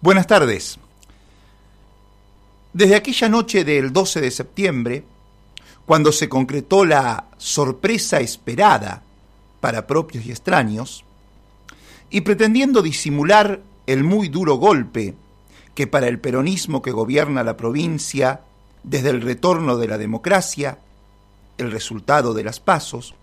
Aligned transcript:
Buenas 0.00 0.28
tardes. 0.28 0.78
Desde 2.72 2.94
aquella 2.94 3.28
noche 3.28 3.64
del 3.64 3.92
12 3.92 4.20
de 4.20 4.30
septiembre, 4.30 5.04
cuando 5.86 6.12
se 6.12 6.28
concretó 6.28 6.84
la 6.84 7.24
sorpresa 7.36 8.20
esperada 8.20 9.02
para 9.58 9.88
propios 9.88 10.24
y 10.24 10.30
extraños, 10.30 11.04
y 12.10 12.20
pretendiendo 12.20 12.80
disimular 12.80 13.60
el 13.88 14.04
muy 14.04 14.28
duro 14.28 14.54
golpe 14.54 15.16
que 15.74 15.88
para 15.88 16.06
el 16.06 16.20
peronismo 16.20 16.80
que 16.80 16.92
gobierna 16.92 17.42
la 17.42 17.56
provincia 17.56 18.42
desde 18.84 19.10
el 19.10 19.20
retorno 19.20 19.78
de 19.78 19.88
la 19.88 19.98
democracia, 19.98 20.78
el 21.58 21.72
resultado 21.72 22.34
de 22.34 22.44
las 22.44 22.60
pasos, 22.60 23.16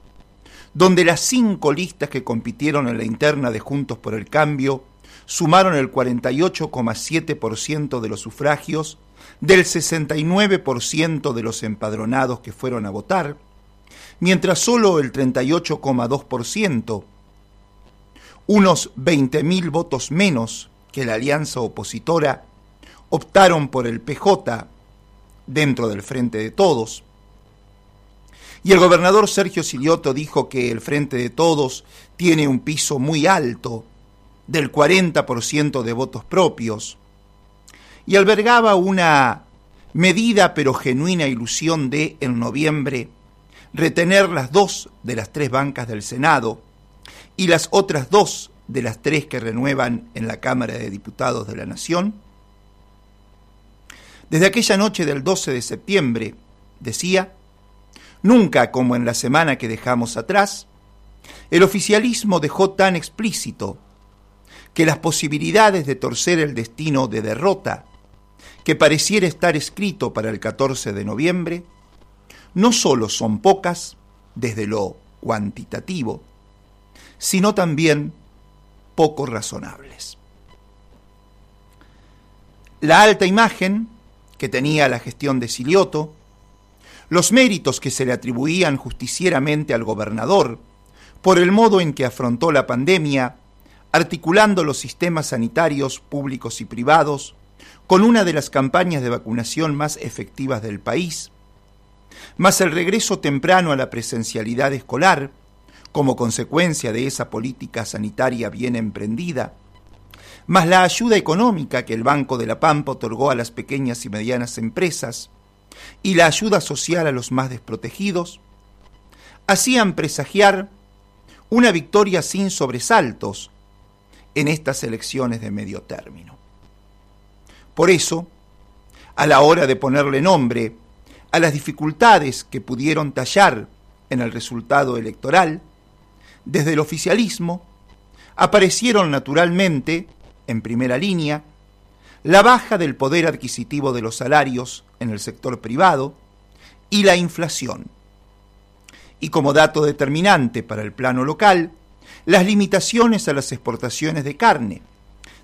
donde 0.74 1.06
las 1.06 1.22
cinco 1.22 1.72
listas 1.72 2.10
que 2.10 2.26
compitieron 2.26 2.90
en 2.90 2.98
la 2.98 3.06
interna 3.06 3.50
de 3.50 3.60
Juntos 3.60 3.98
por 3.98 4.14
el 4.14 4.30
Cambio 4.30 4.84
sumaron 5.26 5.76
el 5.76 5.92
48,7% 5.92 8.00
de 8.00 8.10
los 8.10 8.22
sufragios 8.22 8.98
del 9.42 9.66
69% 9.66 11.34
de 11.34 11.44
los 11.44 11.64
empadronados 11.64 12.40
que 12.40 12.52
fueron 12.52 12.86
a 12.86 12.90
votar, 12.90 13.38
mientras 14.20 14.60
solo 14.60 15.00
el 15.00 15.12
38,2%, 15.12 17.04
unos 18.48 18.92
20.000 18.96 19.72
votos 19.72 20.12
menos 20.12 20.70
que 20.92 21.06
la 21.06 21.16
alianza 21.16 21.60
opositora, 21.60 22.46
optaron 23.10 23.68
por 23.68 23.88
el 23.88 24.02
PJ 24.02 24.68
dentro 25.48 25.88
del 25.88 26.02
Frente 26.02 26.38
de 26.38 26.52
Todos, 26.52 27.04
y 28.64 28.72
el 28.72 28.80
gobernador 28.80 29.30
Sergio 29.30 29.62
Silioto 29.62 30.14
dijo 30.14 30.50
que 30.50 30.72
el 30.72 30.82
Frente 30.82 31.18
de 31.18 31.30
Todos 31.30 31.84
tiene 32.18 32.48
un 32.48 32.60
piso 32.60 32.98
muy 32.98 33.28
alto, 33.28 33.84
del 34.48 34.72
40% 34.72 35.82
de 35.82 35.94
votos 35.94 36.24
propios, 36.24 36.98
y 38.06 38.16
albergaba 38.16 38.76
una 38.76 39.44
medida 39.94 40.54
pero 40.54 40.74
genuina 40.74 41.26
ilusión 41.26 41.90
de, 41.90 42.18
en 42.20 42.40
noviembre, 42.40 43.10
retener 43.74 44.30
las 44.30 44.52
dos 44.52 44.90
de 45.04 45.16
las 45.16 45.32
tres 45.32 45.50
bancas 45.50 45.88
del 45.88 46.04
Senado 46.04 46.62
y 47.36 47.48
las 47.48 47.68
otras 47.72 48.10
dos 48.10 48.52
de 48.68 48.82
las 48.82 49.02
tres 49.02 49.26
que 49.26 49.40
renuevan 49.40 50.10
en 50.14 50.28
la 50.28 50.40
Cámara 50.40 50.78
de 50.78 50.90
Diputados 50.90 51.48
de 51.48 51.56
la 51.56 51.66
Nación? 51.66 52.14
Desde 54.30 54.48
aquella 54.48 54.78
noche 54.78 55.06
del 55.06 55.24
12 55.24 55.52
de 55.52 55.62
septiembre, 55.62 56.36
decía, 56.80 57.34
Nunca 58.24 58.72
como 58.72 58.96
en 58.96 59.06
la 59.06 59.14
semana 59.14 59.58
que 59.58 59.68
dejamos 59.68 60.18
atrás, 60.18 60.66
el 61.52 61.62
oficialismo 61.62 62.40
dejó 62.40 62.72
tan 62.72 62.96
explícito 62.96 63.78
que 64.76 64.86
las 64.86 65.00
posibilidades 65.00 65.88
de 65.88 65.96
torcer 65.96 66.38
el 66.38 66.54
destino 66.54 67.08
de 67.08 67.24
derrota 67.24 67.86
que 68.64 68.76
pareciera 68.76 69.26
estar 69.26 69.56
escrito 69.56 70.14
para 70.14 70.30
el 70.30 70.40
14 70.40 70.92
de 70.92 71.06
noviembre, 71.06 71.64
no 72.54 72.72
solo 72.72 73.10
son 73.10 73.40
pocas 73.40 73.96
desde 74.36 74.68
lo 74.68 74.98
cuantitativo, 75.22 76.22
sino 77.18 77.56
también 77.56 78.12
poco 78.96 79.26
razonables. 79.26 80.18
La 82.82 83.02
alta 83.02 83.26
imagen 83.26 83.88
que 84.38 84.50
tenía 84.50 84.90
la 84.90 85.00
gestión 85.00 85.40
de 85.40 85.48
Silioto, 85.48 86.14
los 87.08 87.32
méritos 87.32 87.80
que 87.80 87.92
se 87.92 88.06
le 88.06 88.12
atribuían 88.12 88.76
justicieramente 88.76 89.74
al 89.74 89.86
gobernador 89.86 90.60
por 91.22 91.40
el 91.40 91.52
modo 91.52 91.80
en 91.82 91.94
que 91.94 92.06
afrontó 92.06 92.52
la 92.52 92.68
pandemia, 92.68 93.38
articulando 93.96 94.66
los 94.66 94.78
sistemas 94.78 95.28
sanitarios 95.28 96.02
públicos 96.02 96.60
y 96.60 96.66
privados 96.66 97.34
con 97.88 98.04
una 98.04 98.26
de 98.26 98.34
las 98.34 98.50
campañas 98.50 99.02
de 99.02 99.10
vacunación 99.10 99.74
más 99.74 99.96
efectivas 99.96 100.62
del 100.62 100.82
país, 100.82 101.32
más 102.36 102.60
el 102.60 102.74
regreso 102.74 103.20
temprano 103.20 103.72
a 103.72 103.78
la 103.78 103.90
presencialidad 103.90 104.74
escolar, 104.74 105.32
como 105.94 106.18
consecuencia 106.18 106.92
de 106.92 107.08
esa 107.08 107.30
política 107.30 107.86
sanitaria 107.86 108.50
bien 108.50 108.76
emprendida, 108.76 109.54
más 110.46 110.68
la 110.68 110.84
ayuda 110.84 111.16
económica 111.16 111.86
que 111.86 111.94
el 111.94 112.04
Banco 112.04 112.38
de 112.38 112.48
la 112.48 112.60
Pampa 112.60 112.92
otorgó 112.92 113.32
a 113.32 113.36
las 113.36 113.50
pequeñas 113.50 114.04
y 114.04 114.10
medianas 114.10 114.58
empresas, 114.58 115.30
y 116.04 116.16
la 116.16 116.26
ayuda 116.26 116.60
social 116.60 117.08
a 117.08 117.14
los 117.14 117.32
más 117.32 117.50
desprotegidos, 117.50 118.42
hacían 119.48 119.94
presagiar 119.94 120.68
una 121.50 121.72
victoria 121.72 122.22
sin 122.22 122.50
sobresaltos 122.50 123.52
en 124.36 124.48
estas 124.48 124.84
elecciones 124.84 125.42
de 125.42 125.52
medio 125.52 125.82
término. 125.82 126.38
Por 127.74 127.90
eso, 127.90 128.28
a 129.16 129.26
la 129.26 129.42
hora 129.42 129.66
de 129.66 129.76
ponerle 129.76 130.22
nombre 130.22 130.76
a 131.32 131.40
las 131.40 131.54
dificultades 131.54 132.44
que 132.44 132.62
pudieron 132.62 133.12
tallar 133.12 133.68
en 134.10 134.22
el 134.22 134.32
resultado 134.32 134.98
electoral, 134.98 135.62
desde 136.46 136.74
el 136.74 136.80
oficialismo 136.80 137.66
aparecieron 138.36 139.12
naturalmente, 139.12 140.08
en 140.48 140.62
primera 140.62 140.98
línea, 140.98 141.44
la 142.24 142.42
baja 142.42 142.78
del 142.78 142.96
poder 142.96 143.28
adquisitivo 143.28 143.94
de 143.94 144.02
los 144.02 144.18
salarios 144.18 144.84
en 145.00 145.10
el 145.10 145.20
sector 145.20 145.62
privado 145.62 146.14
y 146.90 147.04
la 147.04 147.16
inflación. 147.16 147.88
Y 149.20 149.30
como 149.30 149.54
dato 149.54 149.84
determinante 149.84 150.64
para 150.64 150.82
el 150.82 150.92
plano 150.92 151.24
local, 151.24 151.72
las 152.26 152.46
limitaciones 152.46 153.28
a 153.28 153.34
las 153.34 153.52
exportaciones 153.52 154.24
de 154.24 154.38
carne, 154.38 154.82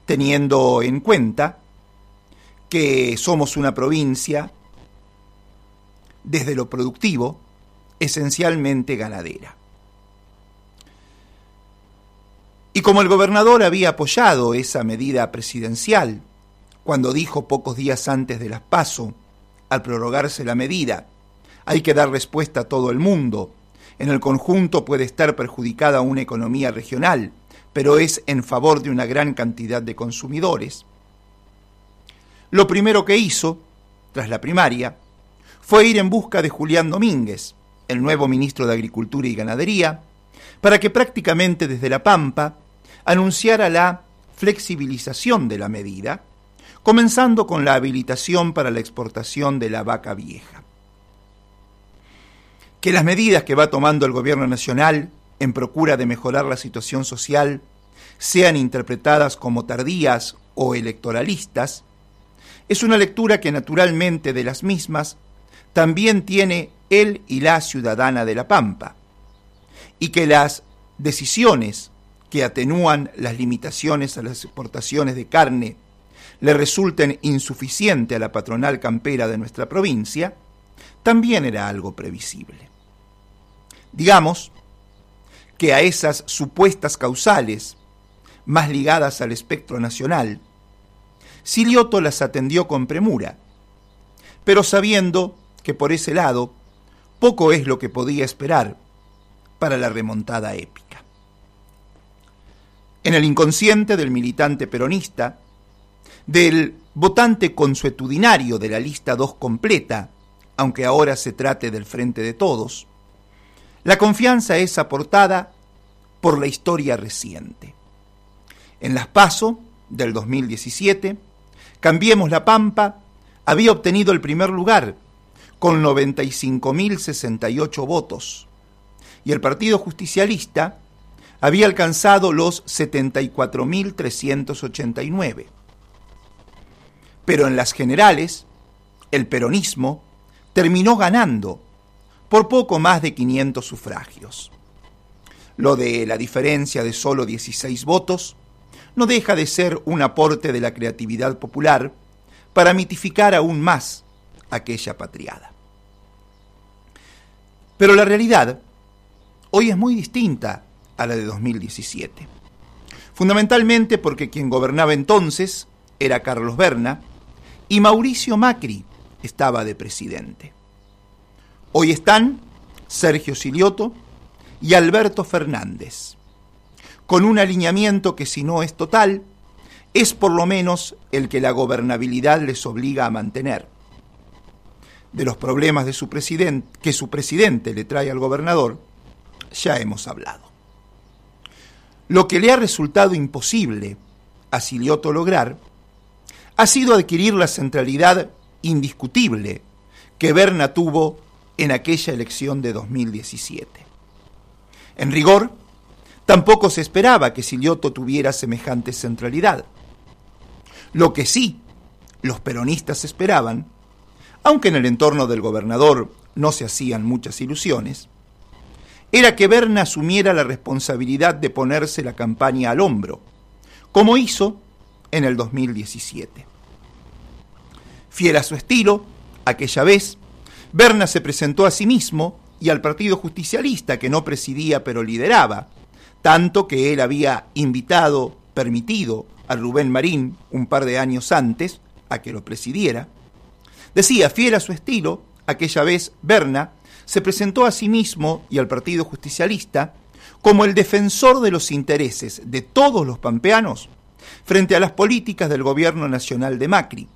teniendo 0.05 0.81
en 0.81 0.99
cuenta 0.99 1.59
que 2.69 3.17
somos 3.17 3.57
una 3.57 3.73
provincia, 3.73 4.51
desde 6.23 6.55
lo 6.55 6.69
productivo, 6.69 7.39
esencialmente 7.99 8.95
ganadera. 8.95 9.55
Y 12.73 12.81
como 12.81 13.01
el 13.01 13.09
gobernador 13.09 13.63
había 13.63 13.89
apoyado 13.89 14.53
esa 14.53 14.83
medida 14.83 15.31
presidencial 15.31 16.21
cuando 16.83 17.13
dijo 17.13 17.47
pocos 17.47 17.75
días 17.75 18.07
antes 18.07 18.39
de 18.39 18.49
las 18.49 18.61
PASO, 18.61 19.13
al 19.69 19.81
prorrogarse 19.81 20.43
la 20.43 20.55
medida, 20.55 21.07
hay 21.65 21.81
que 21.81 21.93
dar 21.93 22.09
respuesta 22.09 22.61
a 22.61 22.63
todo 22.65 22.89
el 22.89 22.99
mundo. 22.99 23.51
En 23.99 24.09
el 24.09 24.19
conjunto 24.19 24.85
puede 24.85 25.03
estar 25.03 25.35
perjudicada 25.35 26.01
una 26.01 26.21
economía 26.21 26.71
regional, 26.71 27.31
pero 27.73 27.97
es 27.97 28.23
en 28.25 28.43
favor 28.43 28.81
de 28.81 28.89
una 28.89 29.05
gran 29.05 29.33
cantidad 29.33 29.81
de 29.81 29.95
consumidores. 29.95 30.85
Lo 32.49 32.67
primero 32.67 33.05
que 33.05 33.17
hizo, 33.17 33.59
tras 34.11 34.29
la 34.29 34.41
primaria, 34.41 34.97
fue 35.61 35.85
ir 35.85 35.97
en 35.97 36.09
busca 36.09 36.41
de 36.41 36.49
Julián 36.49 36.89
Domínguez, 36.89 37.55
el 37.87 38.01
nuevo 38.01 38.27
ministro 38.27 38.65
de 38.65 38.73
Agricultura 38.73 39.27
y 39.27 39.35
Ganadería, 39.35 40.01
para 40.59 40.79
que 40.79 40.89
prácticamente 40.89 41.67
desde 41.67 41.89
La 41.89 42.03
Pampa 42.03 42.55
anunciara 43.05 43.69
la 43.69 44.01
flexibilización 44.35 45.47
de 45.47 45.57
la 45.57 45.69
medida, 45.69 46.23
comenzando 46.83 47.47
con 47.47 47.63
la 47.63 47.75
habilitación 47.75 48.53
para 48.53 48.71
la 48.71 48.79
exportación 48.79 49.59
de 49.59 49.69
la 49.69 49.83
vaca 49.83 50.13
vieja. 50.13 50.63
Que 52.81 52.91
las 52.91 53.03
medidas 53.03 53.43
que 53.43 53.55
va 53.55 53.69
tomando 53.69 54.05
el 54.05 54.11
Gobierno 54.11 54.47
Nacional 54.47 55.09
en 55.39 55.53
procura 55.53 55.97
de 55.97 56.05
mejorar 56.05 56.45
la 56.45 56.57
situación 56.57 57.05
social 57.05 57.61
sean 58.17 58.55
interpretadas 58.55 59.37
como 59.37 59.65
tardías 59.65 60.35
o 60.55 60.75
electoralistas, 60.75 61.83
es 62.69 62.83
una 62.83 62.97
lectura 62.97 63.39
que 63.39 63.51
naturalmente 63.51 64.33
de 64.33 64.43
las 64.43 64.63
mismas 64.63 65.17
también 65.73 66.23
tiene 66.23 66.69
él 66.89 67.21
y 67.27 67.41
la 67.41 67.61
ciudadana 67.61 68.25
de 68.25 68.35
La 68.35 68.47
Pampa, 68.47 68.95
y 69.99 70.09
que 70.09 70.27
las 70.27 70.63
decisiones 70.97 71.91
que 72.29 72.43
atenúan 72.43 73.11
las 73.15 73.37
limitaciones 73.37 74.17
a 74.17 74.23
las 74.23 74.43
exportaciones 74.43 75.15
de 75.15 75.25
carne 75.25 75.75
le 76.39 76.53
resulten 76.53 77.19
insuficiente 77.21 78.15
a 78.15 78.19
la 78.19 78.31
patronal 78.31 78.79
campera 78.79 79.27
de 79.27 79.37
nuestra 79.37 79.67
provincia, 79.67 80.33
también 81.03 81.45
era 81.45 81.67
algo 81.67 81.95
previsible. 81.95 82.70
Digamos 83.91 84.51
que 85.57 85.73
a 85.73 85.81
esas 85.81 86.23
supuestas 86.25 86.97
causales, 86.97 87.77
más 88.45 88.69
ligadas 88.69 89.21
al 89.21 89.31
espectro 89.31 89.79
nacional, 89.79 90.39
Silioto 91.43 92.01
las 92.01 92.21
atendió 92.21 92.67
con 92.67 92.87
premura, 92.87 93.37
pero 94.43 94.63
sabiendo 94.63 95.35
que 95.63 95.73
por 95.73 95.91
ese 95.91 96.13
lado 96.13 96.51
poco 97.19 97.51
es 97.51 97.67
lo 97.67 97.77
que 97.79 97.89
podía 97.89 98.25
esperar 98.25 98.77
para 99.59 99.77
la 99.77 99.89
remontada 99.89 100.55
épica. 100.55 101.03
En 103.03 103.13
el 103.13 103.23
inconsciente 103.23 103.97
del 103.97 104.11
militante 104.11 104.67
peronista, 104.67 105.39
del 106.25 106.75
votante 106.93 107.53
consuetudinario 107.55 108.59
de 108.59 108.69
la 108.69 108.79
lista 108.79 109.15
2 109.15 109.35
completa, 109.35 110.09
aunque 110.57 110.85
ahora 110.85 111.15
se 111.15 111.33
trate 111.33 111.71
del 111.71 111.85
Frente 111.85 112.21
de 112.21 112.33
Todos, 112.33 112.87
la 113.83 113.97
confianza 113.97 114.57
es 114.57 114.77
aportada 114.77 115.51
por 116.21 116.39
la 116.39 116.47
historia 116.47 116.97
reciente. 116.97 117.73
En 118.79 118.93
las 118.93 119.07
PASO, 119.07 119.59
del 119.89 120.13
2017, 120.13 121.17
Cambiemos 121.81 122.29
la 122.29 122.45
Pampa 122.45 122.99
había 123.43 123.71
obtenido 123.71 124.13
el 124.13 124.21
primer 124.21 124.51
lugar 124.51 124.95
con 125.57 125.83
95.068 125.83 127.87
votos 127.87 128.47
y 129.25 129.31
el 129.31 129.41
Partido 129.41 129.79
Justicialista 129.79 130.77
había 131.41 131.65
alcanzado 131.65 132.33
los 132.33 132.63
74.389. 132.65 135.47
Pero 137.25 137.47
en 137.47 137.55
las 137.55 137.73
generales, 137.73 138.45
el 139.09 139.25
peronismo 139.25 140.03
terminó 140.53 140.97
ganando 140.97 141.59
por 142.31 142.47
poco 142.47 142.79
más 142.79 143.01
de 143.01 143.13
500 143.13 143.65
sufragios. 143.65 144.53
Lo 145.57 145.75
de 145.75 146.05
la 146.05 146.15
diferencia 146.15 146.81
de 146.81 146.93
solo 146.93 147.25
16 147.25 147.83
votos 147.83 148.37
no 148.95 149.05
deja 149.05 149.35
de 149.35 149.45
ser 149.45 149.81
un 149.83 150.01
aporte 150.01 150.53
de 150.53 150.61
la 150.61 150.73
creatividad 150.73 151.39
popular 151.39 151.91
para 152.53 152.73
mitificar 152.73 153.35
aún 153.35 153.59
más 153.59 154.05
aquella 154.49 154.97
patriada. 154.97 155.51
Pero 157.77 157.95
la 157.95 158.05
realidad 158.05 158.61
hoy 159.49 159.69
es 159.69 159.75
muy 159.75 159.93
distinta 159.93 160.63
a 160.95 161.07
la 161.07 161.17
de 161.17 161.25
2017. 161.25 162.29
Fundamentalmente 163.13 163.97
porque 163.97 164.29
quien 164.29 164.49
gobernaba 164.49 164.93
entonces 164.93 165.67
era 165.99 166.23
Carlos 166.23 166.55
Berna 166.55 167.01
y 167.67 167.81
Mauricio 167.81 168.37
Macri 168.37 168.85
estaba 169.21 169.65
de 169.65 169.75
presidente. 169.75 170.60
Hoy 171.73 171.91
están 171.91 172.41
Sergio 172.87 173.33
Silioto 173.33 173.93
y 174.61 174.73
Alberto 174.73 175.23
Fernández, 175.23 176.17
con 177.05 177.23
un 177.23 177.39
alineamiento 177.39 178.13
que 178.13 178.25
si 178.25 178.43
no 178.43 178.61
es 178.61 178.73
total, 178.73 179.23
es 179.93 180.13
por 180.13 180.33
lo 180.33 180.45
menos 180.45 180.95
el 181.13 181.29
que 181.29 181.39
la 181.39 181.51
gobernabilidad 181.51 182.41
les 182.41 182.65
obliga 182.65 183.05
a 183.05 183.09
mantener. 183.09 183.69
De 185.13 185.23
los 185.23 185.37
problemas 185.37 185.85
de 185.85 185.93
su 185.93 186.09
que 186.09 186.91
su 186.91 187.09
presidente 187.09 187.73
le 187.73 187.85
trae 187.85 188.11
al 188.11 188.19
gobernador, 188.19 188.77
ya 189.53 189.77
hemos 189.77 190.09
hablado. 190.09 190.43
Lo 192.09 192.27
que 192.27 192.41
le 192.41 192.51
ha 192.51 192.57
resultado 192.57 193.13
imposible 193.13 193.95
a 194.51 194.59
Silioto 194.59 195.13
lograr 195.13 195.57
ha 196.57 196.67
sido 196.67 196.95
adquirir 196.95 197.33
la 197.33 197.47
centralidad 197.47 198.29
indiscutible 198.61 199.61
que 200.17 200.33
Berna 200.33 200.73
tuvo 200.73 201.30
en 201.63 201.71
aquella 201.71 202.13
elección 202.13 202.61
de 202.63 202.73
2017. 202.73 203.85
En 204.97 205.11
rigor, 205.11 205.51
tampoco 206.25 206.71
se 206.71 206.81
esperaba 206.81 207.33
que 207.33 207.43
Silioto 207.43 207.93
tuviera 207.93 208.33
semejante 208.33 208.93
centralidad. 208.93 209.65
Lo 210.93 211.13
que 211.13 211.25
sí 211.27 211.59
los 212.23 212.39
peronistas 212.39 213.05
esperaban, 213.05 213.67
aunque 214.43 214.69
en 214.69 214.75
el 214.75 214.87
entorno 214.87 215.27
del 215.27 215.41
gobernador 215.41 216.11
no 216.33 216.51
se 216.51 216.65
hacían 216.65 217.05
muchas 217.05 217.39
ilusiones, 217.41 218.09
era 219.11 219.35
que 219.35 219.47
Berna 219.47 219.81
asumiera 219.81 220.33
la 220.33 220.43
responsabilidad 220.43 221.35
de 221.35 221.51
ponerse 221.51 222.03
la 222.03 222.13
campaña 222.13 222.71
al 222.71 222.79
hombro, 222.79 223.19
como 223.91 224.17
hizo 224.17 224.59
en 225.11 225.25
el 225.25 225.37
2017. 225.37 226.45
Fiel 228.09 228.35
a 228.37 228.43
su 228.43 228.55
estilo, 228.55 229.05
aquella 229.45 229.83
vez, 229.83 230.17
Berna 230.73 231.07
se 231.07 231.21
presentó 231.21 231.65
a 231.65 231.71
sí 231.71 231.85
mismo 231.85 232.39
y 232.59 232.69
al 232.69 232.81
Partido 232.81 233.17
Justicialista, 233.17 233.99
que 233.99 234.09
no 234.09 234.23
presidía 234.23 234.83
pero 234.83 235.03
lideraba, 235.03 235.67
tanto 236.21 236.67
que 236.67 236.93
él 236.93 237.01
había 237.01 237.45
invitado, 237.55 238.37
permitido 238.53 239.25
a 239.47 239.55
Rubén 239.55 239.91
Marín 239.91 240.37
un 240.51 240.67
par 240.67 240.85
de 240.85 240.99
años 240.99 241.31
antes 241.31 241.81
a 242.09 242.21
que 242.21 242.31
lo 242.31 242.45
presidiera. 242.45 243.07
Decía, 243.95 244.29
fiel 244.29 244.55
a 244.55 244.59
su 244.59 244.71
estilo, 244.71 245.23
aquella 245.45 245.83
vez 245.83 246.13
Berna 246.21 246.71
se 247.05 247.21
presentó 247.21 247.65
a 247.65 247.71
sí 247.71 247.89
mismo 247.89 248.45
y 248.49 248.59
al 248.59 248.67
Partido 248.67 249.03
Justicialista 249.03 249.93
como 250.41 250.65
el 250.65 250.73
defensor 250.73 251.39
de 251.41 251.51
los 251.51 251.71
intereses 251.71 252.43
de 252.45 252.61
todos 252.61 253.05
los 253.05 253.19
pampeanos 253.19 253.89
frente 254.45 254.75
a 254.75 254.79
las 254.79 254.91
políticas 254.91 255.49
del 255.49 255.63
gobierno 255.63 256.07
nacional 256.07 256.57
de 256.59 256.67
Macri, 256.67 257.07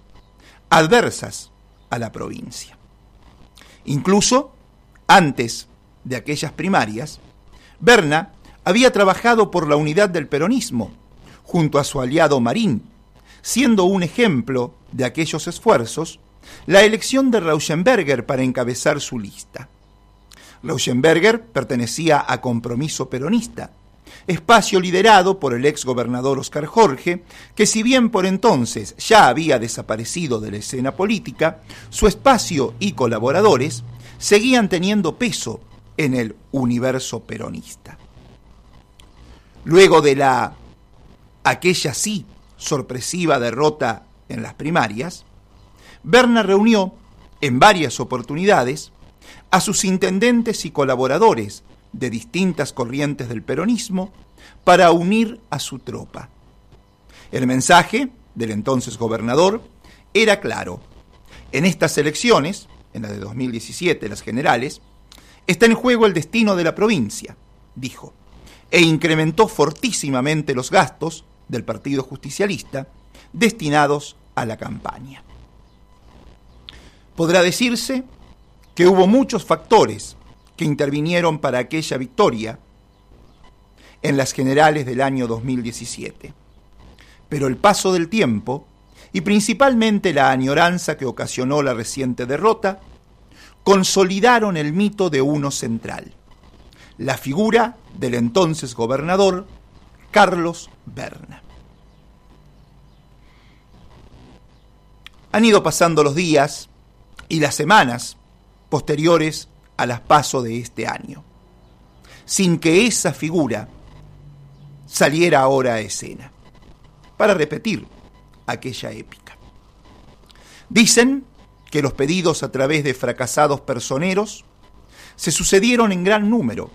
adversas 0.70 1.52
a 1.90 2.00
la 2.00 2.12
provincia. 2.12 2.78
Incluso, 3.86 4.52
antes 5.08 5.68
de 6.04 6.16
aquellas 6.16 6.52
primarias, 6.52 7.20
Berna 7.80 8.34
había 8.64 8.92
trabajado 8.92 9.52
por 9.52 9.68
la 9.68 9.76
unidad 9.76 10.10
del 10.10 10.28
peronismo 10.28 10.92
junto 11.44 11.78
a 11.78 11.84
su 11.84 12.02
aliado 12.02 12.40
Marín, 12.40 12.84
siendo 13.42 13.84
un 13.84 14.02
ejemplo 14.02 14.74
de 14.92 15.06
aquellos 15.06 15.48
esfuerzos 15.48 16.20
la 16.66 16.84
elección 16.84 17.32
de 17.32 17.40
Rauschenberger 17.40 18.26
para 18.26 18.44
encabezar 18.44 19.02
su 19.02 19.20
lista. 19.20 19.70
Rauschenberger 20.64 21.44
pertenecía 21.44 22.24
a 22.28 22.42
Compromiso 22.42 23.10
Peronista, 23.10 23.72
espacio 24.28 24.80
liderado 24.80 25.40
por 25.40 25.54
el 25.54 25.66
ex 25.66 25.86
gobernador 25.86 26.40
Oscar 26.40 26.66
Jorge, 26.66 27.24
que 27.56 27.66
si 27.66 27.84
bien 27.84 28.10
por 28.10 28.26
entonces 28.26 28.96
ya 28.98 29.28
había 29.28 29.60
desaparecido 29.60 30.40
de 30.40 30.52
la 30.52 30.58
escena 30.58 30.96
política, 30.96 31.62
su 31.90 32.08
espacio 32.08 32.74
y 32.80 32.94
colaboradores 32.94 33.84
seguían 34.18 34.70
teniendo 34.70 35.18
peso 35.18 35.60
en 35.98 36.14
el 36.14 36.36
universo 36.52 37.22
peronista. 37.22 37.98
Luego 39.64 40.02
de 40.02 40.16
la 40.16 40.54
aquella 41.44 41.94
sí 41.94 42.26
sorpresiva 42.58 43.40
derrota 43.40 44.04
en 44.30 44.42
las 44.42 44.54
primarias, 44.54 45.26
Berna 46.04 46.44
reunió 46.44 46.94
en 47.42 47.60
varias 47.60 48.00
oportunidades 48.00 48.92
a 49.52 49.62
sus 49.62 49.86
intendentes 49.86 50.66
y 50.66 50.72
colaboradores 50.72 51.64
de 51.96 52.10
distintas 52.10 52.74
corrientes 52.74 53.30
del 53.30 53.42
peronismo 53.42 54.12
para 54.64 54.92
unir 54.92 55.40
a 55.50 55.60
su 55.60 55.80
tropa. 55.80 56.30
El 57.32 57.48
mensaje 57.48 58.10
del 58.36 58.52
entonces 58.52 58.98
gobernador 58.98 59.64
era 60.14 60.42
claro. 60.42 60.82
En 61.52 61.66
estas 61.66 61.98
elecciones, 61.98 62.68
en 62.94 63.04
la 63.04 63.10
de 63.10 63.20
2017, 63.20 64.10
las 64.10 64.22
generales, 64.22 64.82
está 65.48 65.66
en 65.66 65.76
juego 65.76 66.06
el 66.06 66.14
destino 66.14 66.56
de 66.56 66.66
la 66.66 66.76
provincia, 66.76 67.38
dijo, 67.76 68.14
e 68.72 68.82
incrementó 68.82 69.48
fortísimamente 69.48 70.54
los 70.54 70.72
gastos 70.72 71.24
del 71.48 71.64
Partido 71.64 72.04
Justicialista 72.04 72.88
destinados 73.32 74.18
a 74.36 74.46
la 74.46 74.58
campaña. 74.58 75.24
Podrá 77.16 77.42
decirse 77.42 78.04
que 78.74 78.88
hubo 78.88 79.08
muchos 79.08 79.46
factores 79.46 80.18
que 80.56 80.66
intervinieron 80.66 81.40
para 81.40 81.60
aquella 81.60 81.98
victoria 81.98 82.60
en 84.02 84.18
las 84.18 84.34
generales 84.34 84.86
del 84.86 85.02
año 85.02 85.28
2017. 85.28 86.34
Pero 87.28 87.48
el 87.48 87.58
paso 87.58 87.92
del 87.92 88.08
tiempo, 88.08 88.66
y 89.12 89.22
principalmente 89.22 90.14
la 90.14 90.30
añoranza 90.30 90.98
que 90.98 91.06
ocasionó 91.06 91.62
la 91.62 91.74
reciente 91.74 92.26
derrota, 92.26 92.80
consolidaron 93.64 94.58
el 94.58 94.74
mito 94.74 95.10
de 95.10 95.22
uno 95.22 95.50
central, 95.50 96.14
la 96.98 97.18
figura 97.18 97.78
del 97.98 98.14
entonces 98.14 98.76
gobernador 98.76 99.48
Carlos 100.12 100.70
Berna. 100.86 101.42
Han 105.32 105.44
ido 105.44 105.64
pasando 105.64 106.04
los 106.04 106.16
días 106.16 106.70
y 107.28 107.40
las 107.40 107.56
semanas 107.56 108.18
posteriores 108.70 109.50
a 109.78 109.86
las 109.86 110.02
pasos 110.02 110.44
de 110.44 110.60
este 110.60 110.88
año, 110.88 111.24
sin 112.26 112.60
que 112.60 112.86
esa 112.88 113.14
figura 113.14 113.68
saliera 114.86 115.42
ahora 115.42 115.76
a 115.76 115.80
escena, 115.80 116.32
para 117.18 117.34
repetir 117.34 117.86
aquella 118.46 118.92
épica. 118.92 119.38
Dicen 120.70 121.26
que 121.70 121.82
los 121.82 121.94
pedidos 121.94 122.44
a 122.44 122.52
través 122.52 122.84
de 122.84 122.94
fracasados 122.94 123.62
personeros 123.62 124.46
se 125.16 125.32
sucedieron 125.32 125.92
en 125.92 126.04
gran 126.04 126.30
número 126.30 126.70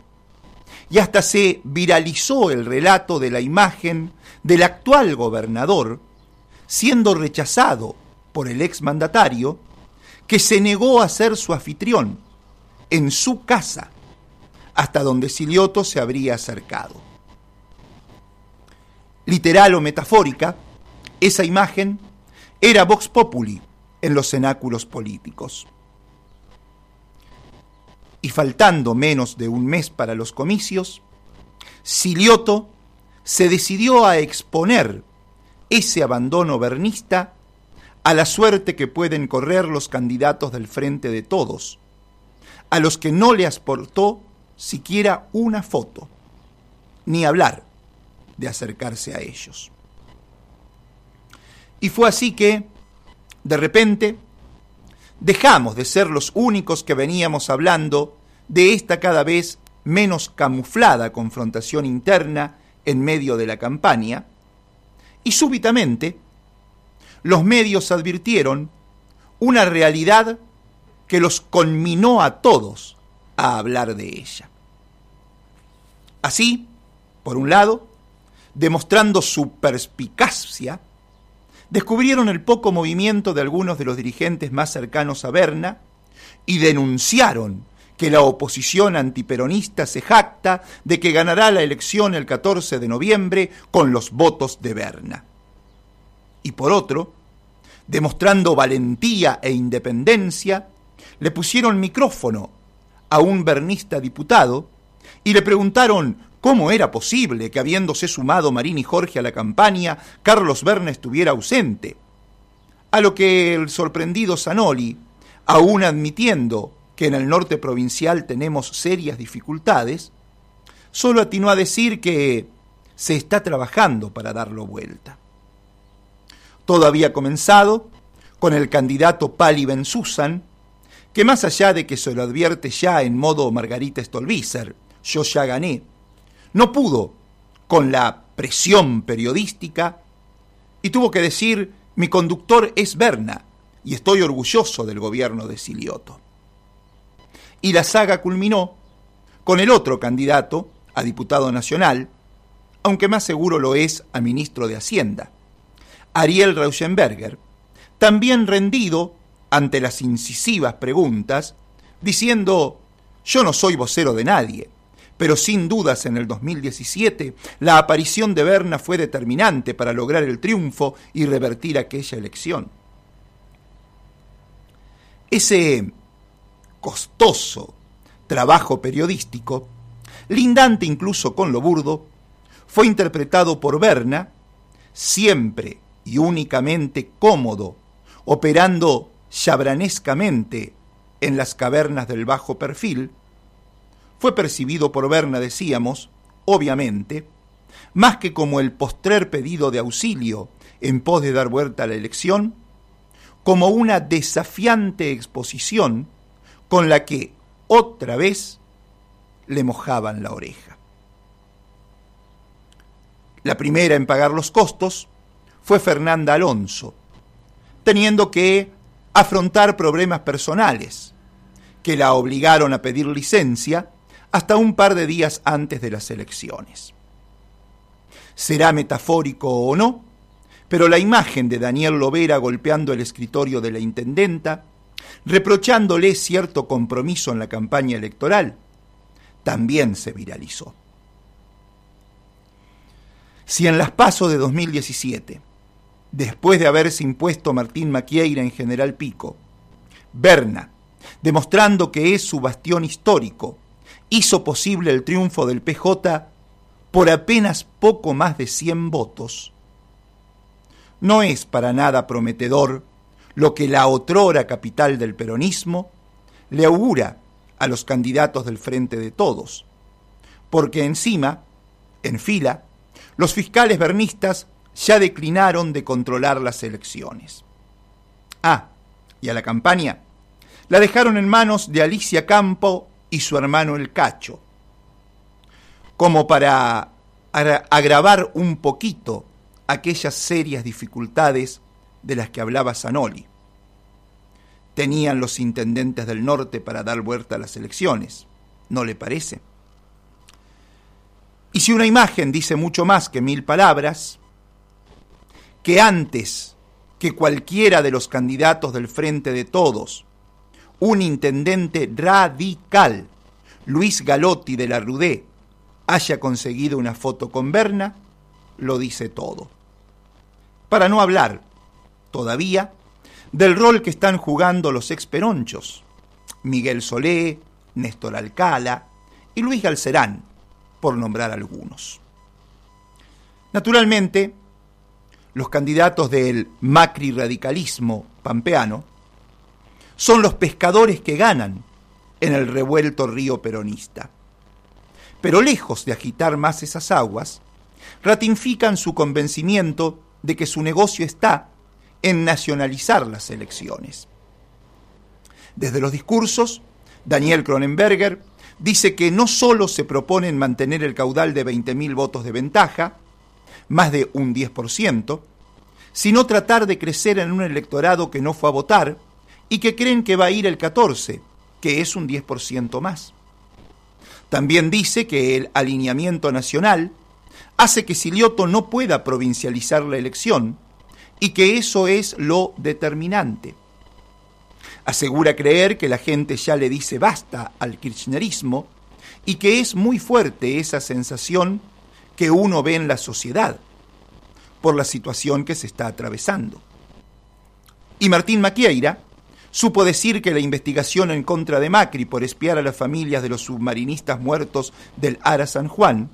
y 0.91 0.99
hasta 0.99 1.23
se 1.23 1.61
viralizó 1.65 2.51
el 2.51 2.67
relato 2.67 3.19
de 3.19 3.31
la 3.31 3.41
imagen 3.41 4.13
del 4.43 4.63
actual 4.63 5.15
gobernador 5.17 6.01
siendo 6.67 7.15
rechazado 7.15 7.97
por 8.33 8.49
el 8.49 8.63
exmandatario 8.63 9.59
que 10.27 10.39
se 10.39 10.61
negó 10.61 11.03
a 11.03 11.09
ser 11.09 11.37
su 11.37 11.53
anfitrión 11.53 12.19
en 12.91 13.11
su 13.11 13.45
casa, 13.45 13.91
hasta 14.75 15.03
donde 15.03 15.29
Silioto 15.29 15.85
se 15.85 16.01
habría 16.01 16.35
acercado. 16.35 16.95
Literal 19.27 19.75
o 19.75 19.81
metafórica, 19.81 20.57
esa 21.21 21.45
imagen 21.45 22.01
era 22.61 22.85
Vox 22.85 23.09
Populi 23.09 23.61
en 24.03 24.15
los 24.15 24.29
cenáculos 24.31 24.87
políticos. 24.87 25.67
Y 28.23 28.29
faltando 28.31 28.95
menos 28.95 29.39
de 29.39 29.49
un 29.49 29.65
mes 29.65 29.89
para 29.89 30.15
los 30.15 30.33
comicios, 30.33 31.03
Silioto 31.83 32.69
se 33.25 33.49
decidió 33.49 34.07
a 34.07 34.19
exponer 34.19 35.05
ese 35.71 36.03
abandono 36.03 36.59
bernista 36.59 37.35
a 38.03 38.15
la 38.15 38.25
suerte 38.25 38.77
que 38.77 38.89
pueden 38.89 39.27
correr 39.29 39.67
los 39.67 39.89
candidatos 39.89 40.53
del 40.53 40.67
frente 40.67 41.11
de 41.11 41.23
todos, 41.23 41.79
a 42.71 42.79
los 42.81 42.99
que 42.99 43.13
no 43.13 43.35
le 43.35 43.47
asportó 43.47 44.21
siquiera 44.57 45.29
una 45.33 45.63
foto, 45.63 46.09
ni 47.07 47.25
hablar 47.25 47.65
de 48.37 48.49
acercarse 48.49 49.15
a 49.15 49.21
ellos. 49.21 49.71
Y 51.81 51.89
fue 51.89 52.09
así 52.09 52.33
que, 52.33 52.67
de 53.43 53.57
repente, 53.57 54.17
dejamos 55.19 55.77
de 55.77 55.85
ser 55.85 56.09
los 56.09 56.31
únicos 56.35 56.85
que 56.85 56.95
veníamos 56.95 57.51
hablando 57.51 58.17
de 58.49 58.75
esta 58.75 59.01
cada 59.01 59.25
vez 59.25 59.59
menos 59.85 60.31
camuflada 60.31 61.13
confrontación 61.13 61.87
interna 61.87 62.59
en 62.85 63.01
medio 63.01 63.37
de 63.37 63.47
la 63.47 63.59
campaña, 63.59 64.27
y 65.25 65.33
súbitamente 65.33 66.17
los 67.23 67.45
medios 67.45 67.93
advirtieron 67.93 68.71
una 69.39 69.65
realidad 69.65 70.39
que 71.11 71.19
los 71.19 71.41
conminó 71.41 72.23
a 72.23 72.41
todos 72.41 72.97
a 73.37 73.59
hablar 73.59 73.97
de 73.97 74.07
ella. 74.07 74.49
Así, 76.23 76.69
por 77.25 77.37
un 77.37 77.51
lado, 77.51 77.89
demostrando 78.55 79.21
su 79.21 79.51
perspicacia, 79.55 80.79
descubrieron 81.69 82.29
el 82.29 82.43
poco 82.43 82.71
movimiento 82.71 83.35
de 83.35 83.41
algunos 83.41 83.77
de 83.77 83.87
los 83.87 83.97
dirigentes 83.97 84.53
más 84.53 84.73
cercanos 84.73 85.25
a 85.25 85.33
Berna 85.33 85.79
y 86.47 86.59
denunciaron 86.59 87.65
que 87.97 88.09
la 88.09 88.21
oposición 88.21 88.95
antiperonista 88.95 89.87
se 89.87 90.03
jacta 90.03 90.63
de 90.85 91.01
que 91.01 91.11
ganará 91.11 91.51
la 91.51 91.63
elección 91.63 92.15
el 92.15 92.25
14 92.25 92.79
de 92.79 92.87
noviembre 92.87 93.51
con 93.73 93.91
los 93.91 94.13
votos 94.13 94.63
de 94.63 94.75
Berna. 94.75 95.25
Y 96.45 96.53
por 96.53 96.71
otro, 96.71 97.13
demostrando 97.89 98.55
valentía 98.55 99.41
e 99.43 99.51
independencia, 99.51 100.69
le 101.21 101.31
pusieron 101.31 101.79
micrófono 101.79 102.51
a 103.09 103.21
un 103.21 103.45
bernista 103.45 104.01
diputado 104.01 104.69
y 105.23 105.33
le 105.33 105.43
preguntaron 105.43 106.17
cómo 106.41 106.71
era 106.71 106.91
posible 106.91 107.51
que 107.51 107.61
habiéndose 107.61 108.09
sumado 108.09 108.51
Marín 108.51 108.79
y 108.79 108.83
Jorge 108.83 109.19
a 109.19 109.23
la 109.23 109.33
campaña, 109.33 109.99
Carlos 110.23 110.65
Berna 110.65 110.91
estuviera 110.91 111.33
ausente. 111.33 111.97
A 112.91 113.01
lo 113.01 113.15
que 113.15 113.55
el 113.55 113.69
sorprendido 113.69 114.37
Zanoli, 114.37 114.97
aún 115.47 115.85
admitiendo 115.85 116.73
que 116.97 117.07
en 117.07 117.15
el 117.15 117.29
norte 117.29 117.59
provincial 117.59 118.27
tenemos 118.27 118.69
serias 118.69 119.19
dificultades, 119.19 120.13
solo 120.91 121.21
atinó 121.21 121.51
a 121.51 121.57
decir 121.57 122.01
que 122.01 122.49
se 122.97 123.17
está 123.17 123.43
trabajando 123.43 124.13
para 124.13 124.33
darlo 124.33 124.67
vuelta. 124.67 125.19
Todo 126.65 126.87
había 126.87 127.13
comenzado 127.13 127.89
con 128.39 128.55
el 128.55 128.69
candidato 128.69 129.33
Pali 129.33 129.67
Ben 129.67 129.85
Susan, 129.85 130.43
que 131.13 131.25
más 131.25 131.45
allá 131.45 131.73
de 131.73 131.87
que 131.87 131.97
se 131.97 132.15
lo 132.15 132.23
advierte 132.23 132.71
ya 132.71 133.03
en 133.03 133.17
modo 133.17 133.51
Margarita 133.51 134.03
Stolbizer, 134.03 134.75
yo 135.03 135.23
ya 135.23 135.45
gané, 135.45 135.83
no 136.53 136.73
pudo 136.73 137.13
con 137.67 137.91
la 137.91 138.23
presión 138.37 139.03
periodística 139.03 139.99
y 140.83 140.91
tuvo 140.91 141.11
que 141.11 141.23
decir 141.23 141.73
mi 141.97 142.09
conductor 142.09 142.73
es 142.77 142.97
Berna 142.97 143.45
y 143.85 143.95
estoy 143.95 144.23
orgulloso 144.23 144.85
del 144.85 145.01
gobierno 145.01 145.47
de 145.47 145.59
Silioto 145.59 146.21
y 147.63 147.73
la 147.73 147.85
saga 147.85 148.23
culminó 148.23 148.75
con 149.45 149.61
el 149.61 149.71
otro 149.71 150.01
candidato 150.01 150.71
a 150.95 151.03
diputado 151.03 151.53
nacional, 151.53 152.09
aunque 152.83 153.09
más 153.09 153.25
seguro 153.25 153.59
lo 153.59 153.75
es 153.75 154.05
a 154.13 154.21
ministro 154.21 154.69
de 154.69 154.77
Hacienda, 154.77 155.31
Ariel 156.15 156.57
Rauschenberger, 156.57 157.39
también 157.99 158.47
rendido 158.47 159.15
ante 159.51 159.81
las 159.81 160.01
incisivas 160.03 160.75
preguntas, 160.75 161.55
diciendo, 162.01 162.81
yo 163.25 163.45
no 163.45 163.53
soy 163.53 163.77
vocero 163.77 164.15
de 164.15 164.25
nadie, 164.25 164.71
pero 165.17 165.37
sin 165.37 165.69
dudas 165.69 166.07
en 166.07 166.17
el 166.17 166.27
2017 166.27 167.35
la 167.59 167.77
aparición 167.77 168.35
de 168.35 168.45
Berna 168.45 168.79
fue 168.79 168.97
determinante 168.97 169.75
para 169.75 169.93
lograr 169.93 170.23
el 170.23 170.39
triunfo 170.39 170.95
y 171.13 171.27
revertir 171.27 171.79
aquella 171.79 172.17
elección. 172.17 172.71
Ese 175.31 175.93
costoso 176.81 177.75
trabajo 178.27 178.81
periodístico, 178.81 179.69
lindante 180.29 180.87
incluso 180.87 181.35
con 181.35 181.53
lo 181.53 181.61
burdo, 181.61 182.07
fue 182.67 182.87
interpretado 182.87 183.61
por 183.61 183.79
Berna, 183.79 184.31
siempre 184.93 185.79
y 186.05 186.19
únicamente 186.19 187.11
cómodo, 187.19 187.77
operando 188.25 189.11
chabranescamente 189.31 190.75
en 191.21 191.37
las 191.37 191.55
cavernas 191.55 192.09
del 192.09 192.25
bajo 192.25 192.59
perfil, 192.59 193.11
fue 194.19 194.35
percibido 194.35 194.93
por 194.93 195.09
Berna, 195.09 195.41
decíamos, 195.41 196.11
obviamente, 196.45 197.27
más 197.95 198.19
que 198.19 198.35
como 198.35 198.61
el 198.61 198.73
postrer 198.73 199.31
pedido 199.31 199.71
de 199.71 199.79
auxilio 199.79 200.49
en 200.81 201.01
pos 201.01 201.23
de 201.23 201.33
dar 201.33 201.49
vuelta 201.49 201.85
a 201.85 201.87
la 201.87 201.95
elección, 201.95 202.55
como 203.43 203.69
una 203.69 204.01
desafiante 204.01 205.11
exposición 205.13 206.09
con 206.69 206.89
la 206.89 207.05
que 207.05 207.33
otra 207.69 208.17
vez 208.17 208.61
le 209.47 209.65
mojaban 209.65 210.23
la 210.23 210.33
oreja. 210.33 210.77
La 213.43 213.57
primera 213.57 213.95
en 213.95 214.07
pagar 214.07 214.33
los 214.33 214.51
costos 214.51 215.09
fue 215.63 215.81
Fernanda 215.81 216.35
Alonso, 216.35 216.95
teniendo 217.85 218.31
que 218.31 218.71
afrontar 219.13 219.77
problemas 219.77 220.21
personales 220.21 221.15
que 221.83 221.97
la 221.97 222.13
obligaron 222.13 222.73
a 222.73 222.83
pedir 222.83 223.07
licencia 223.07 223.91
hasta 224.33 224.57
un 224.57 224.75
par 224.75 224.95
de 224.95 225.07
días 225.07 225.41
antes 225.45 225.81
de 225.81 225.91
las 225.91 226.11
elecciones. 226.11 226.95
Será 228.35 228.73
metafórico 228.73 229.49
o 229.49 229.77
no, 229.77 230.05
pero 230.69 230.89
la 230.89 230.99
imagen 230.99 231.49
de 231.49 231.59
Daniel 231.59 231.99
Lovera 231.99 232.37
golpeando 232.37 232.93
el 232.93 233.01
escritorio 233.01 233.61
de 233.61 233.73
la 233.73 233.79
intendenta 233.81 234.65
reprochándole 235.25 236.15
cierto 236.15 236.69
compromiso 236.69 237.33
en 237.33 237.39
la 237.39 237.49
campaña 237.49 237.97
electoral, 237.97 238.57
también 239.43 239.97
se 239.97 240.13
viralizó. 240.13 240.75
Si 243.45 243.67
en 243.67 243.79
las 243.79 243.91
pasos 243.91 244.31
de 244.31 244.39
2017, 244.39 245.41
después 246.13 246.59
de 246.59 246.67
haberse 246.67 247.05
impuesto 247.05 247.53
Martín 247.53 247.91
Maquieira 247.91 248.43
en 248.43 248.51
General 248.51 248.95
Pico, 248.95 249.37
Berna, 250.13 250.71
demostrando 251.23 251.93
que 251.93 252.15
es 252.15 252.23
su 252.23 252.41
bastión 252.41 252.85
histórico, 252.85 253.57
hizo 254.09 254.43
posible 254.45 254.91
el 254.91 255.05
triunfo 255.05 255.47
del 255.47 255.63
PJ 255.63 256.27
por 256.91 257.11
apenas 257.11 257.65
poco 257.65 258.15
más 258.15 258.37
de 258.37 258.47
100 258.47 258.91
votos, 258.91 259.53
no 261.01 261.23
es 261.23 261.47
para 261.47 261.73
nada 261.73 262.07
prometedor 262.07 262.85
lo 263.35 263.55
que 263.55 263.69
la 263.69 263.87
otrora 263.87 264.47
capital 264.47 264.99
del 264.99 265.15
peronismo 265.15 265.89
le 266.51 266.67
augura 266.67 267.19
a 267.59 267.67
los 267.69 267.85
candidatos 267.85 268.45
del 268.45 268.59
Frente 268.59 268.97
de 268.97 269.11
Todos, 269.11 269.65
porque 270.51 270.85
encima, 270.85 271.43
en 272.03 272.19
fila, 272.19 272.65
los 273.17 273.33
fiscales 273.33 273.79
bernistas 273.79 274.47
ya 274.87 274.99
declinaron 274.99 275.73
de 275.73 275.85
controlar 275.85 276.41
las 276.41 276.63
elecciones. 276.63 277.45
Ah, 278.43 278.69
y 279.21 279.29
a 279.29 279.35
la 279.35 279.43
campaña 279.43 280.01
la 280.69 280.81
dejaron 280.81 281.19
en 281.19 281.29
manos 281.29 281.73
de 281.73 281.83
Alicia 281.83 282.25
Campo 282.27 282.89
y 283.11 283.21
su 283.21 283.37
hermano 283.37 283.77
el 283.77 283.93
Cacho, 283.93 284.41
como 285.97 286.27
para 286.27 286.93
agravar 287.33 288.31
un 288.35 288.57
poquito 288.57 289.27
aquellas 289.67 290.15
serias 290.15 290.65
dificultades 290.65 291.61
de 292.03 292.17
las 292.17 292.31
que 292.31 292.41
hablaba 292.41 292.75
Zanoli. 292.75 293.27
Tenían 294.75 295.21
los 295.21 295.41
intendentes 295.41 296.07
del 296.07 296.25
norte 296.25 296.61
para 296.61 296.83
dar 296.83 297.03
vuelta 297.03 297.35
a 297.35 297.39
las 297.39 297.57
elecciones, 297.57 298.27
¿no 298.69 298.85
le 298.85 298.95
parece? 298.95 299.41
Y 301.53 301.61
si 301.61 301.73
una 301.73 301.85
imagen 301.85 302.33
dice 302.33 302.55
mucho 302.57 302.85
más 302.85 303.09
que 303.09 303.21
mil 303.21 303.45
palabras, 303.45 304.21
que 305.63 305.81
antes 305.81 306.57
que 306.99 307.13
cualquiera 307.13 307.83
de 307.83 307.91
los 307.91 308.09
candidatos 308.09 308.73
del 308.73 308.89
Frente 308.89 309.33
de 309.33 309.45
Todos, 309.45 310.05
un 310.79 311.03
intendente 311.03 311.91
radical, 311.95 313.07
Luis 313.67 314.05
Galotti 314.05 314.57
de 314.57 314.69
la 314.69 314.81
Rudé, 314.81 315.25
haya 315.87 316.21
conseguido 316.21 316.79
una 316.79 316.95
foto 316.95 317.31
con 317.31 317.53
Berna, 317.53 317.97
lo 318.59 318.79
dice 318.79 319.09
todo. 319.09 319.51
Para 320.69 320.89
no 320.89 321.01
hablar 321.01 321.41
todavía 322.11 322.73
del 323.33 323.57
rol 323.57 323.83
que 323.83 323.91
están 323.91 324.17
jugando 324.17 324.73
los 324.73 324.91
experonchos, 324.91 325.85
Miguel 326.43 326.83
Solé, 326.83 327.39
Néstor 327.75 328.17
Alcala 328.17 328.87
y 329.35 329.43
Luis 329.43 329.63
Galcerán, 329.63 330.23
por 330.81 330.97
nombrar 330.97 331.31
algunos. 331.31 332.01
Naturalmente, 333.53 334.35
los 335.35 335.49
candidatos 335.49 336.11
del 336.11 336.49
Macri 336.61 337.13
radicalismo 337.13 338.07
pampeano, 338.23 338.85
son 339.97 340.23
los 340.23 340.35
pescadores 340.35 341.01
que 341.01 341.17
ganan 341.17 341.63
en 342.21 342.33
el 342.35 342.49
revuelto 342.49 343.07
río 343.07 343.43
peronista. 343.43 344.11
Pero 345.21 345.43
lejos 345.43 345.85
de 345.85 345.93
agitar 345.93 346.37
más 346.37 346.63
esas 346.63 346.91
aguas, 346.91 347.43
ratifican 348.03 348.77
su 348.77 348.95
convencimiento 348.95 350.01
de 350.23 350.37
que 350.37 350.47
su 350.47 350.63
negocio 350.63 351.05
está 351.05 351.49
en 352.03 352.25
nacionalizar 352.25 353.07
las 353.07 353.31
elecciones. 353.31 354.09
Desde 355.57 355.81
los 355.81 355.93
discursos, 355.93 356.63
Daniel 357.05 357.45
Cronenberger 357.45 358.23
dice 358.59 358.95
que 358.95 359.11
no 359.11 359.27
solo 359.27 359.69
se 359.69 359.85
proponen 359.85 360.39
mantener 360.39 360.83
el 360.83 360.95
caudal 360.95 361.35
de 361.35 361.45
20.000 361.45 361.95
votos 361.95 362.25
de 362.25 362.33
ventaja, 362.33 362.97
más 363.69 363.93
de 363.93 364.11
un 364.13 364.35
10%, 364.35 365.21
sino 365.93 366.27
tratar 366.27 366.67
de 366.67 366.79
crecer 366.79 367.19
en 367.19 367.33
un 367.33 367.43
electorado 367.43 368.11
que 368.11 368.21
no 368.21 368.35
fue 368.35 368.49
a 368.49 368.53
votar 368.53 368.97
y 369.49 369.59
que 369.59 369.75
creen 369.75 370.05
que 370.05 370.17
va 370.17 370.27
a 370.27 370.31
ir 370.31 370.47
el 370.47 370.59
14, 370.59 371.21
que 371.61 371.81
es 371.81 371.97
un 371.97 372.09
10% 372.09 372.81
más. 372.81 373.13
También 374.29 374.71
dice 374.71 375.07
que 375.07 375.37
el 375.37 375.51
alineamiento 375.55 376.31
nacional 376.31 376.93
hace 377.57 377.85
que 377.85 377.95
Silioto 377.95 378.47
no 378.47 378.71
pueda 378.71 379.03
provincializar 379.05 379.83
la 379.83 379.99
elección 379.99 380.57
y 381.19 381.31
que 381.31 381.59
eso 381.59 381.89
es 381.89 382.17
lo 382.17 382.55
determinante. 382.57 383.55
Asegura 384.85 385.37
creer 385.37 385.77
que 385.77 385.89
la 385.89 385.99
gente 385.99 386.37
ya 386.37 386.57
le 386.57 386.69
dice 386.69 386.99
basta 386.99 387.53
al 387.59 387.79
kirchnerismo 387.79 388.67
y 389.27 389.35
que 389.35 389.61
es 389.61 389.75
muy 389.75 389.99
fuerte 389.99 390.59
esa 390.59 390.81
sensación 390.81 391.61
que 392.21 392.31
uno 392.31 392.63
ve 392.63 392.75
en 392.75 392.87
la 392.87 392.99
sociedad 392.99 393.59
por 394.61 394.77
la 394.77 394.85
situación 394.85 395.43
que 395.43 395.55
se 395.55 395.67
está 395.67 395.87
atravesando. 395.87 396.61
Y 397.99 398.11
Martín 398.11 398.43
Maquieira 398.43 398.99
supo 399.51 399.87
decir 399.87 400.21
que 400.21 400.35
la 400.35 400.41
investigación 400.41 401.13
en 401.13 401.23
contra 401.23 401.61
de 401.61 401.71
Macri 401.71 402.05
por 402.05 402.23
espiar 402.23 402.59
a 402.59 402.63
las 402.63 402.77
familias 402.77 403.23
de 403.23 403.31
los 403.31 403.41
submarinistas 403.41 404.21
muertos 404.21 404.75
del 404.99 405.19
Ara 405.23 405.47
San 405.47 405.67
Juan 405.67 406.11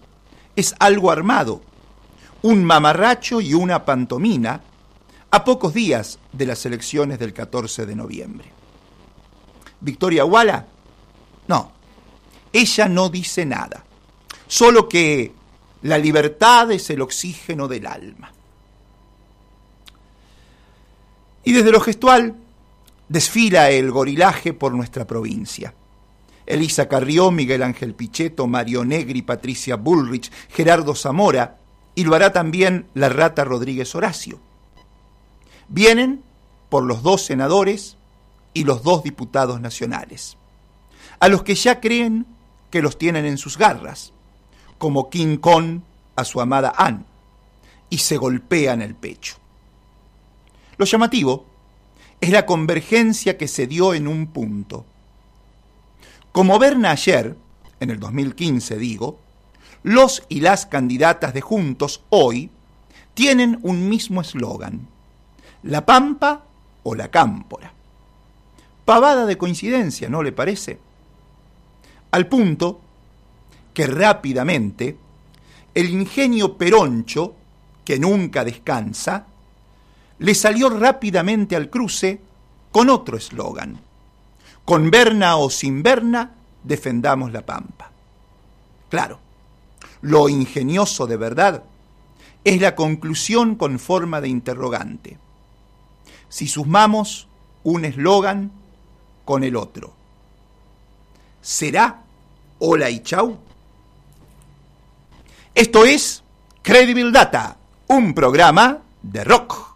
es 0.54 0.76
algo 0.78 1.10
armado, 1.10 1.60
un 2.40 2.62
mamarracho 2.62 3.40
y 3.40 3.54
una 3.54 3.84
pantomina 3.84 4.60
a 5.32 5.42
pocos 5.42 5.75
días 5.75 6.20
de 6.32 6.46
las 6.46 6.64
elecciones 6.66 7.18
del 7.18 7.32
14 7.32 7.84
de 7.84 7.96
noviembre. 7.96 8.48
Victoria 9.80 10.25
Walla, 10.25 10.68
no, 11.48 11.72
ella 12.52 12.88
no 12.88 13.08
dice 13.08 13.44
nada, 13.44 13.82
solo 14.46 14.88
que 14.88 15.34
la 15.87 15.99
libertad 15.99 16.71
es 16.73 16.90
el 16.90 17.00
oxígeno 17.00 17.69
del 17.69 17.87
alma. 17.87 18.33
Y 21.45 21.52
desde 21.52 21.71
lo 21.71 21.81
gestual 21.81 22.35
desfila 23.09 23.71
el 23.71 23.90
gorilaje 23.90 24.52
por 24.52 24.73
nuestra 24.73 25.07
provincia. 25.07 25.75
Elisa 26.45 26.88
Carrió, 26.88 27.31
Miguel 27.31 27.62
Ángel 27.62 27.95
Pichetto, 27.95 28.47
Mario 28.47 28.85
Negri, 28.85 29.23
Patricia 29.23 29.76
Bullrich, 29.76 30.31
Gerardo 30.50 30.95
Zamora, 30.95 31.59
y 31.95 32.05
lo 32.05 32.14
hará 32.14 32.33
también 32.33 32.87
la 32.95 33.09
rata 33.09 33.45
Rodríguez 33.45 33.95
Horacio. 33.95 34.38
Vienen 35.69 36.23
por 36.69 36.85
los 36.85 37.02
dos 37.02 37.25
senadores 37.25 37.97
y 38.55 38.64
los 38.64 38.83
dos 38.83 39.02
diputados 39.02 39.61
nacionales, 39.61 40.37
a 41.19 41.28
los 41.28 41.43
que 41.43 41.55
ya 41.55 41.81
creen 41.81 42.26
que 42.71 42.83
los 42.83 42.99
tienen 42.99 43.25
en 43.25 43.38
sus 43.38 43.59
garras, 43.59 44.12
como 44.78 45.11
King 45.11 45.38
Kong 45.38 45.80
a 46.16 46.25
su 46.25 46.40
amada 46.40 46.73
Anne, 46.76 47.04
y 47.90 47.99
se 47.99 48.16
golpean 48.16 48.83
el 48.83 48.95
pecho. 48.95 49.37
Lo 50.76 50.85
llamativo 50.85 51.47
es 52.21 52.30
la 52.30 52.47
convergencia 52.47 53.37
que 53.37 53.49
se 53.49 53.66
dio 53.66 53.95
en 53.95 54.09
un 54.09 54.28
punto. 54.28 54.85
Como 56.33 56.59
Berna 56.59 56.90
ayer, 56.90 57.37
en 57.81 57.90
el 57.90 58.00
2015 58.00 58.77
digo, 58.77 59.18
los 59.83 60.24
y 60.29 60.40
las 60.40 60.66
candidatas 60.66 61.33
de 61.33 61.40
Juntos 61.40 62.03
hoy 62.11 62.50
tienen 63.14 63.59
un 63.62 63.88
mismo 63.88 64.20
eslogan, 64.20 64.88
la 65.62 65.87
pampa 65.87 66.44
o 66.83 66.94
la 66.94 67.11
cámpora. 67.11 67.72
Pavada 68.85 69.27
de 69.27 69.38
coincidencia, 69.38 70.09
¿no 70.09 70.22
le 70.22 70.33
parece? 70.33 70.79
Al 72.11 72.29
punto 72.29 72.81
que 73.76 73.86
rápidamente 73.86 74.96
el 75.74 75.90
ingenio 75.90 76.56
peroncho, 76.56 77.34
que 77.84 77.98
nunca 77.98 78.42
descansa, 78.42 79.26
le 80.18 80.34
salió 80.34 80.70
rápidamente 80.70 81.56
al 81.56 81.68
cruce 81.68 82.18
con 82.72 82.88
otro 82.88 83.18
eslogan. 83.18 83.78
Con 84.64 84.90
Berna 84.90 85.36
o 85.36 85.50
sin 85.50 85.82
Berna, 85.82 86.36
defendamos 86.64 87.32
la 87.32 87.44
pampa. 87.44 87.90
Claro, 88.88 89.18
lo 90.00 90.30
ingenioso 90.30 91.06
de 91.06 91.18
verdad 91.18 91.62
es 92.44 92.58
la 92.58 92.74
conclusión 92.74 93.56
con 93.56 93.78
forma 93.78 94.22
de 94.22 94.28
interrogante. 94.28 95.18
Si 96.30 96.48
sumamos 96.48 97.28
un 97.62 97.84
eslogan 97.84 98.52
con 99.26 99.44
el 99.44 99.54
otro, 99.54 99.92
¿será 101.42 102.04
hola 102.58 102.88
y 102.88 103.00
chau? 103.00 103.40
Esto 105.57 105.87
es 105.87 106.23
Credible 106.61 107.11
Data, 107.12 107.57
un 107.87 108.12
programa 108.12 108.83
de 109.01 109.25
rock. 109.25 109.75